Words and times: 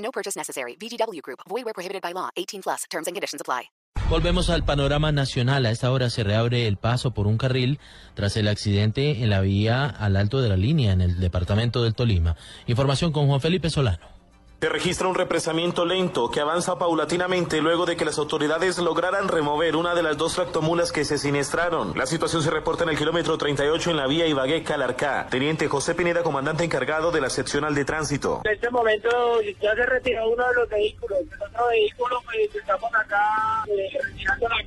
No 0.00 0.10
purchase 0.10 0.36
necessary. 0.36 0.76
VGW 0.76 1.22
Group. 1.22 1.40
Void 1.48 1.64
where 1.64 1.74
prohibited 1.74 2.02
by 2.02 2.12
law. 2.12 2.30
18 2.36 2.62
plus. 2.62 2.84
Terms 2.90 3.06
and 3.06 3.14
conditions 3.14 3.40
apply. 3.40 3.70
Volvemos 4.08 4.50
al 4.50 4.64
panorama 4.64 5.12
nacional. 5.12 5.66
A 5.66 5.70
esta 5.70 5.92
hora 5.92 6.10
se 6.10 6.24
reabre 6.24 6.66
el 6.66 6.76
paso 6.76 7.12
por 7.12 7.28
un 7.28 7.38
carril 7.38 7.78
tras 8.14 8.36
el 8.36 8.48
accidente 8.48 9.22
en 9.22 9.30
la 9.30 9.40
vía 9.40 9.86
al 9.86 10.16
alto 10.16 10.40
de 10.40 10.48
la 10.48 10.56
línea 10.56 10.92
en 10.92 11.00
el 11.00 11.20
departamento 11.20 11.84
del 11.84 11.94
Tolima. 11.94 12.34
Información 12.66 13.12
con 13.12 13.28
Juan 13.28 13.40
Felipe 13.40 13.70
Solano. 13.70 14.19
Se 14.60 14.68
registra 14.68 15.08
un 15.08 15.14
represamiento 15.14 15.86
lento 15.86 16.30
que 16.30 16.40
avanza 16.40 16.78
paulatinamente 16.78 17.62
luego 17.62 17.86
de 17.86 17.96
que 17.96 18.04
las 18.04 18.18
autoridades 18.18 18.76
lograran 18.76 19.26
remover 19.26 19.74
una 19.74 19.94
de 19.94 20.02
las 20.02 20.18
dos 20.18 20.34
tractomulas 20.34 20.92
que 20.92 21.06
se 21.06 21.16
siniestraron. 21.16 21.96
La 21.96 22.04
situación 22.04 22.42
se 22.42 22.50
reporta 22.50 22.84
en 22.84 22.90
el 22.90 22.98
kilómetro 22.98 23.38
38 23.38 23.90
en 23.90 23.96
la 23.96 24.06
vía 24.06 24.26
Ibagué-Calarcá. 24.26 25.28
Teniente 25.30 25.66
José 25.66 25.94
Pineda, 25.94 26.22
comandante 26.22 26.62
encargado 26.62 27.10
de 27.10 27.22
la 27.22 27.30
seccional 27.30 27.74
de 27.74 27.86
tránsito. 27.86 28.42
En 28.44 28.52
este 28.52 28.68
momento 28.68 29.08
ya 29.62 29.74
se 29.74 29.86
retiró 29.86 30.28
uno 30.28 30.46
de 30.48 30.54
los 30.54 30.68
vehículos. 30.68 31.20
Otro 31.40 31.68
vehículo, 31.68 32.20
pues 32.26 32.54
estamos 32.54 32.90
acá 32.94 33.64
eh, 33.66 33.98
retirando 33.98 34.46
la 34.46 34.59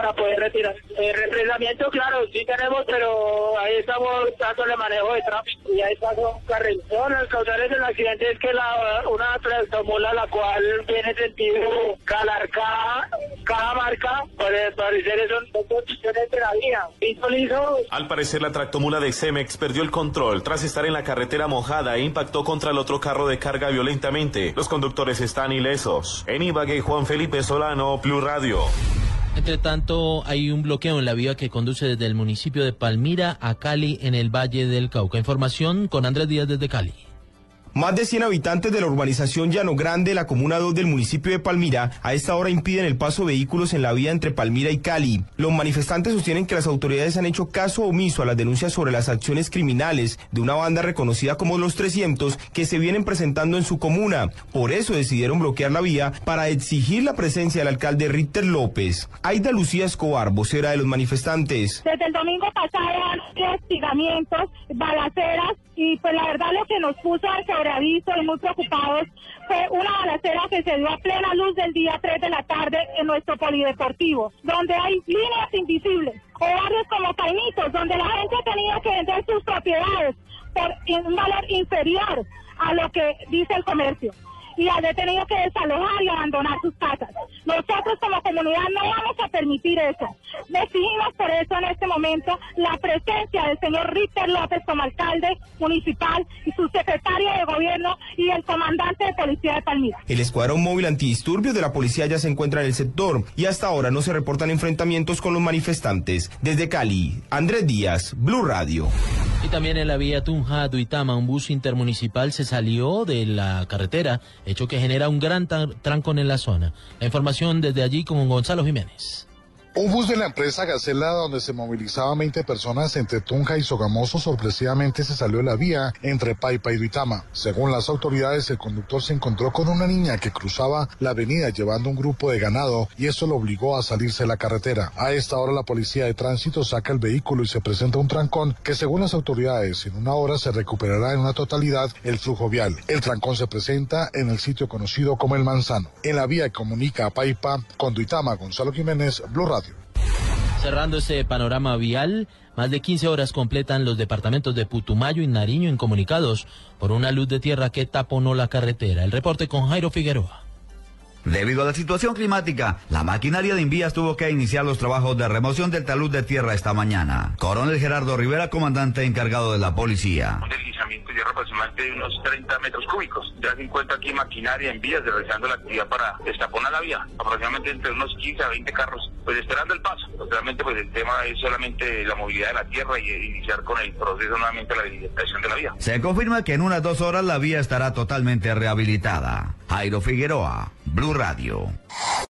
para 0.00 0.12
poder 0.14 0.38
retirar. 0.38 0.74
El 0.96 1.90
claro, 1.90 2.26
sí 2.32 2.44
tenemos, 2.46 2.84
pero 2.86 3.58
ahí 3.58 3.76
estamos 3.76 4.24
dándole 4.38 4.76
manejo 4.76 5.12
de 5.12 5.22
tráfico 5.22 5.72
y 5.74 5.80
ahí 5.82 5.94
pasó 5.96 6.36
un 6.36 6.46
carril. 6.46 6.80
Las 6.90 7.28
causales 7.28 7.70
del 7.70 7.84
accidente 7.84 8.32
es 8.32 8.38
que 8.38 8.52
la, 8.52 9.02
una 9.10 9.38
tractomula 9.42 10.14
la 10.14 10.26
cual 10.28 10.62
tiene 10.86 11.14
sentido 11.14 11.60
Calarcá, 12.04 13.08
cada 13.44 13.74
marca, 13.74 14.24
pues 14.36 14.74
parecer 14.74 15.28
son 15.28 15.52
dos 15.52 15.66
condiciones 15.68 16.30
de 16.30 16.40
la 16.40 16.52
vía. 16.52 16.88
Liso. 17.30 17.76
Al 17.90 18.08
parecer, 18.08 18.42
la 18.42 18.52
tractomula 18.52 19.00
de 19.00 19.12
Cemex 19.12 19.56
perdió 19.56 19.82
el 19.82 19.90
control 19.90 20.42
tras 20.42 20.64
estar 20.64 20.86
en 20.86 20.92
la 20.92 21.04
carretera 21.04 21.46
mojada 21.46 21.96
e 21.96 22.00
impactó 22.00 22.44
contra 22.44 22.70
el 22.70 22.78
otro 22.78 23.00
carro 23.00 23.28
de 23.28 23.38
carga 23.38 23.68
violentamente. 23.68 24.52
Los 24.56 24.68
conductores 24.68 25.20
están 25.20 25.52
ilesos. 25.52 26.24
En 26.26 26.42
Ibagué, 26.42 26.80
Juan 26.80 27.06
Felipe 27.06 27.42
Solano, 27.42 27.98
Blue 27.98 28.20
Radio. 28.20 28.60
Entre 29.36 29.58
tanto, 29.58 30.22
hay 30.26 30.50
un 30.50 30.62
bloqueo 30.62 30.98
en 30.98 31.04
la 31.04 31.14
vía 31.14 31.36
que 31.36 31.50
conduce 31.50 31.86
desde 31.86 32.06
el 32.06 32.14
municipio 32.14 32.64
de 32.64 32.72
Palmira 32.72 33.38
a 33.40 33.54
Cali 33.54 33.98
en 34.02 34.14
el 34.14 34.28
Valle 34.28 34.66
del 34.66 34.90
Cauca. 34.90 35.18
Información 35.18 35.88
con 35.88 36.04
Andrés 36.04 36.28
Díaz 36.28 36.48
desde 36.48 36.68
Cali. 36.68 36.92
Más 37.72 37.94
de 37.94 38.04
100 38.04 38.24
habitantes 38.24 38.72
de 38.72 38.80
la 38.80 38.88
urbanización 38.88 39.52
Llano 39.52 39.76
Grande, 39.76 40.12
la 40.12 40.26
comuna 40.26 40.58
2 40.58 40.74
del 40.74 40.86
municipio 40.86 41.30
de 41.30 41.38
Palmira, 41.38 41.92
a 42.02 42.14
esta 42.14 42.34
hora 42.34 42.50
impiden 42.50 42.84
el 42.84 42.96
paso 42.96 43.22
de 43.22 43.32
vehículos 43.32 43.74
en 43.74 43.82
la 43.82 43.92
vía 43.92 44.10
entre 44.10 44.32
Palmira 44.32 44.70
y 44.70 44.78
Cali. 44.78 45.22
Los 45.36 45.52
manifestantes 45.52 46.12
sostienen 46.12 46.46
que 46.46 46.56
las 46.56 46.66
autoridades 46.66 47.16
han 47.16 47.26
hecho 47.26 47.48
caso 47.48 47.84
omiso 47.84 48.22
a 48.22 48.26
las 48.26 48.36
denuncias 48.36 48.72
sobre 48.72 48.90
las 48.90 49.08
acciones 49.08 49.50
criminales 49.50 50.18
de 50.32 50.40
una 50.40 50.54
banda 50.54 50.82
reconocida 50.82 51.36
como 51.36 51.58
Los 51.58 51.76
300 51.76 52.38
que 52.52 52.66
se 52.66 52.78
vienen 52.80 53.04
presentando 53.04 53.56
en 53.56 53.62
su 53.62 53.78
comuna. 53.78 54.30
Por 54.52 54.72
eso 54.72 54.94
decidieron 54.94 55.38
bloquear 55.38 55.70
la 55.70 55.80
vía 55.80 56.12
para 56.24 56.48
exigir 56.48 57.04
la 57.04 57.14
presencia 57.14 57.60
del 57.60 57.68
alcalde 57.68 58.08
Ritter 58.08 58.44
López. 58.44 59.08
Aida 59.22 59.52
Lucía 59.52 59.84
Escobar, 59.84 60.30
vocera 60.30 60.70
de 60.70 60.78
los 60.78 60.86
manifestantes. 60.86 61.82
Desde 61.84 62.04
el 62.04 62.12
domingo 62.12 62.46
pasado 62.52 63.04
han 63.12 63.20
hostigamientos, 63.54 64.50
balaceras 64.74 65.56
y 65.76 65.96
pues 65.98 66.12
la 66.14 66.26
verdad 66.26 66.48
lo 66.52 66.64
que 66.66 66.78
nos 66.78 66.94
puso 66.96 67.26
al 67.28 67.44
y 67.62 68.24
muy 68.24 68.38
preocupados 68.38 69.06
fue 69.46 69.68
una 69.70 69.90
balacera 69.98 70.42
que 70.48 70.62
se 70.62 70.76
dio 70.76 70.88
a 70.88 70.96
plena 70.98 71.34
luz 71.34 71.54
del 71.56 71.72
día 71.72 71.98
3 72.00 72.20
de 72.20 72.30
la 72.30 72.42
tarde 72.44 72.78
en 72.98 73.06
nuestro 73.06 73.36
polideportivo, 73.36 74.32
donde 74.42 74.74
hay 74.74 75.00
líneas 75.06 75.52
invisibles, 75.52 76.22
o 76.40 76.44
barrios 76.44 76.86
como 76.88 77.12
Caimitos, 77.14 77.72
donde 77.72 77.96
la 77.96 78.08
gente 78.08 78.36
tenía 78.44 78.80
que 78.80 78.90
vender 78.90 79.24
sus 79.26 79.42
propiedades 79.44 80.16
por 80.54 80.74
un 81.06 81.14
valor 81.14 81.44
inferior 81.50 82.26
a 82.58 82.74
lo 82.74 82.90
que 82.90 83.16
dice 83.28 83.54
el 83.54 83.64
comercio 83.64 84.12
y 84.60 84.68
ha 84.68 84.94
tenido 84.94 85.26
que 85.26 85.34
desalojar 85.36 86.02
y 86.02 86.08
abandonar 86.08 86.58
sus 86.60 86.74
casas. 86.74 87.08
Nosotros 87.46 87.98
como 87.98 88.20
comunidad 88.20 88.68
no 88.74 88.82
vamos 88.82 89.16
a 89.24 89.28
permitir 89.28 89.78
eso. 89.78 90.06
Decidimos 90.48 91.14
por 91.16 91.30
eso 91.30 91.54
en 91.56 91.64
este 91.64 91.86
momento 91.86 92.38
la 92.56 92.76
presencia 92.76 93.44
del 93.48 93.58
señor 93.58 93.92
Ritter 93.94 94.28
López 94.28 94.62
como 94.66 94.82
alcalde 94.82 95.38
municipal 95.58 96.26
y 96.44 96.52
su 96.52 96.68
secretario 96.68 97.32
de 97.32 97.44
gobierno 97.46 97.96
y 98.18 98.28
el 98.28 98.44
comandante 98.44 99.06
de 99.06 99.14
policía 99.14 99.54
de 99.54 99.62
Palmira. 99.62 99.98
El 100.06 100.20
escuadrón 100.20 100.62
móvil 100.62 100.84
antidisturbios 100.84 101.54
de 101.54 101.62
la 101.62 101.72
policía 101.72 102.04
ya 102.04 102.18
se 102.18 102.28
encuentra 102.28 102.60
en 102.60 102.66
el 102.66 102.74
sector 102.74 103.24
y 103.36 103.46
hasta 103.46 103.66
ahora 103.66 103.90
no 103.90 104.02
se 104.02 104.12
reportan 104.12 104.50
enfrentamientos 104.50 105.22
con 105.22 105.32
los 105.32 105.42
manifestantes. 105.42 106.30
Desde 106.42 106.68
Cali, 106.68 107.22
Andrés 107.30 107.66
Díaz, 107.66 108.14
Blue 108.14 108.44
Radio. 108.44 108.88
Y 109.42 109.48
también 109.48 109.78
en 109.78 109.88
la 109.88 109.96
vía 109.96 110.22
Tunja 110.22 110.68
Duitama, 110.68 111.16
un 111.16 111.26
bus 111.26 111.48
intermunicipal 111.48 112.30
se 112.32 112.44
salió 112.44 113.06
de 113.06 113.24
la 113.24 113.64
carretera, 113.66 114.20
hecho 114.44 114.68
que 114.68 114.78
genera 114.78 115.08
un 115.08 115.18
gran 115.18 115.48
trancón 115.48 116.18
en 116.18 116.28
la 116.28 116.36
zona. 116.36 116.74
La 116.98 117.06
información 117.06 117.62
desde 117.62 117.82
allí 117.82 118.04
con 118.04 118.28
Gonzalo 118.28 118.64
Jiménez. 118.66 119.29
Un 119.76 119.92
bus 119.92 120.08
de 120.08 120.16
la 120.16 120.26
empresa 120.26 120.64
Gacela, 120.64 121.10
donde 121.12 121.40
se 121.40 121.52
movilizaban 121.52 122.18
20 122.18 122.42
personas 122.42 122.96
entre 122.96 123.20
Tunja 123.20 123.56
y 123.56 123.62
Sogamoso, 123.62 124.18
sorpresivamente 124.18 125.04
se 125.04 125.14
salió 125.14 125.38
de 125.38 125.44
la 125.44 125.54
vía 125.54 125.92
entre 126.02 126.34
Paipa 126.34 126.72
y 126.72 126.76
Duitama. 126.76 127.24
Según 127.30 127.70
las 127.70 127.88
autoridades, 127.88 128.50
el 128.50 128.58
conductor 128.58 129.00
se 129.00 129.12
encontró 129.12 129.52
con 129.52 129.68
una 129.68 129.86
niña 129.86 130.18
que 130.18 130.32
cruzaba 130.32 130.88
la 130.98 131.10
avenida 131.10 131.50
llevando 131.50 131.88
un 131.88 131.94
grupo 131.94 132.32
de 132.32 132.40
ganado 132.40 132.88
y 132.98 133.06
eso 133.06 133.28
lo 133.28 133.36
obligó 133.36 133.78
a 133.78 133.84
salirse 133.84 134.24
de 134.24 134.26
la 134.26 134.38
carretera. 134.38 134.90
A 134.96 135.12
esta 135.12 135.36
hora, 135.36 135.52
la 135.52 135.62
policía 135.62 136.04
de 136.04 136.14
tránsito 136.14 136.64
saca 136.64 136.92
el 136.92 136.98
vehículo 136.98 137.44
y 137.44 137.46
se 137.46 137.60
presenta 137.60 137.98
un 137.98 138.08
trancón 138.08 138.56
que, 138.64 138.74
según 138.74 139.02
las 139.02 139.14
autoridades, 139.14 139.86
en 139.86 139.94
una 139.94 140.14
hora 140.14 140.36
se 140.36 140.50
recuperará 140.50 141.12
en 141.12 141.20
una 141.20 141.32
totalidad 141.32 141.92
el 142.02 142.18
flujo 142.18 142.48
vial. 142.48 142.74
El 142.88 143.00
trancón 143.00 143.36
se 143.36 143.46
presenta 143.46 144.10
en 144.14 144.30
el 144.30 144.40
sitio 144.40 144.68
conocido 144.68 145.14
como 145.14 145.36
El 145.36 145.44
Manzano, 145.44 145.90
en 146.02 146.16
la 146.16 146.26
vía 146.26 146.46
que 146.46 146.54
comunica 146.54 147.06
a 147.06 147.10
Paipa 147.10 147.64
con 147.76 147.94
Duitama. 147.94 148.34
Gonzalo 148.34 148.72
Jiménez, 148.72 149.22
Blue 149.30 149.46
Radio. 149.46 149.59
Cerrando 150.60 150.98
este 150.98 151.24
panorama 151.24 151.74
vial, 151.78 152.28
más 152.54 152.70
de 152.70 152.80
15 152.80 153.08
horas 153.08 153.32
completan 153.32 153.86
los 153.86 153.96
departamentos 153.96 154.54
de 154.54 154.66
Putumayo 154.66 155.22
y 155.22 155.26
Nariño 155.26 155.70
incomunicados 155.70 156.46
por 156.78 156.92
una 156.92 157.12
luz 157.12 157.28
de 157.28 157.40
tierra 157.40 157.70
que 157.70 157.86
taponó 157.86 158.34
la 158.34 158.48
carretera. 158.48 159.04
El 159.04 159.10
reporte 159.10 159.48
con 159.48 159.68
Jairo 159.70 159.90
Figueroa. 159.90 160.44
Debido 161.24 161.62
a 161.62 161.64
la 161.66 161.74
situación 161.74 162.14
climática, 162.14 162.78
la 162.90 163.04
maquinaria 163.04 163.54
de 163.54 163.62
Invías 163.62 163.92
tuvo 163.92 164.16
que 164.16 164.30
iniciar 164.30 164.64
los 164.64 164.78
trabajos 164.78 165.16
de 165.16 165.28
remoción 165.28 165.70
del 165.70 165.84
talud 165.84 166.10
de 166.10 166.22
tierra 166.22 166.54
esta 166.54 166.74
mañana. 166.74 167.34
Coronel 167.38 167.78
Gerardo 167.78 168.16
Rivera, 168.16 168.48
comandante 168.48 169.04
encargado 169.04 169.52
de 169.52 169.58
la 169.58 169.74
policía. 169.74 170.40
Aproximadamente 171.30 171.92
unos 171.92 172.22
30 172.22 172.58
metros 172.58 172.84
cúbicos. 172.86 173.34
Ya 173.40 173.54
se 173.54 173.62
encuentra 173.62 173.96
aquí 173.96 174.12
maquinaria 174.12 174.70
en 174.70 174.80
vías 174.80 175.02
realizando 175.04 175.48
la 175.48 175.54
actividad 175.54 175.88
para 175.88 176.16
destaponar 176.24 176.72
la 176.72 176.80
vía. 176.80 177.06
Aproximadamente 177.18 177.70
entre 177.70 177.92
unos 177.92 178.14
15 178.16 178.42
a 178.42 178.48
20 178.48 178.72
carros, 178.72 179.10
pues 179.24 179.38
esperando 179.38 179.74
el 179.74 179.80
paso. 179.80 180.06
Realmente 180.30 180.62
pues 180.62 180.76
el 180.76 180.90
tema 180.92 181.24
es 181.26 181.38
solamente 181.40 182.04
la 182.04 182.14
movilidad 182.14 182.48
de 182.48 182.54
la 182.54 182.64
tierra 182.64 182.98
y 182.98 183.10
iniciar 183.10 183.62
con 183.64 183.78
el 183.80 183.92
proceso 183.92 184.36
nuevamente 184.36 184.74
la 184.74 184.82
habilitación 184.82 185.42
de 185.42 185.48
la 185.48 185.54
vía. 185.54 185.74
Se 185.78 186.00
confirma 186.00 186.44
que 186.44 186.54
en 186.54 186.60
unas 186.60 186.82
dos 186.82 187.00
horas 187.00 187.24
la 187.24 187.38
vía 187.38 187.60
estará 187.60 187.92
totalmente 187.92 188.54
rehabilitada. 188.54 189.54
Jairo 189.68 190.00
Figueroa, 190.00 190.72
Blue 190.84 191.14
Radio. 191.14 191.70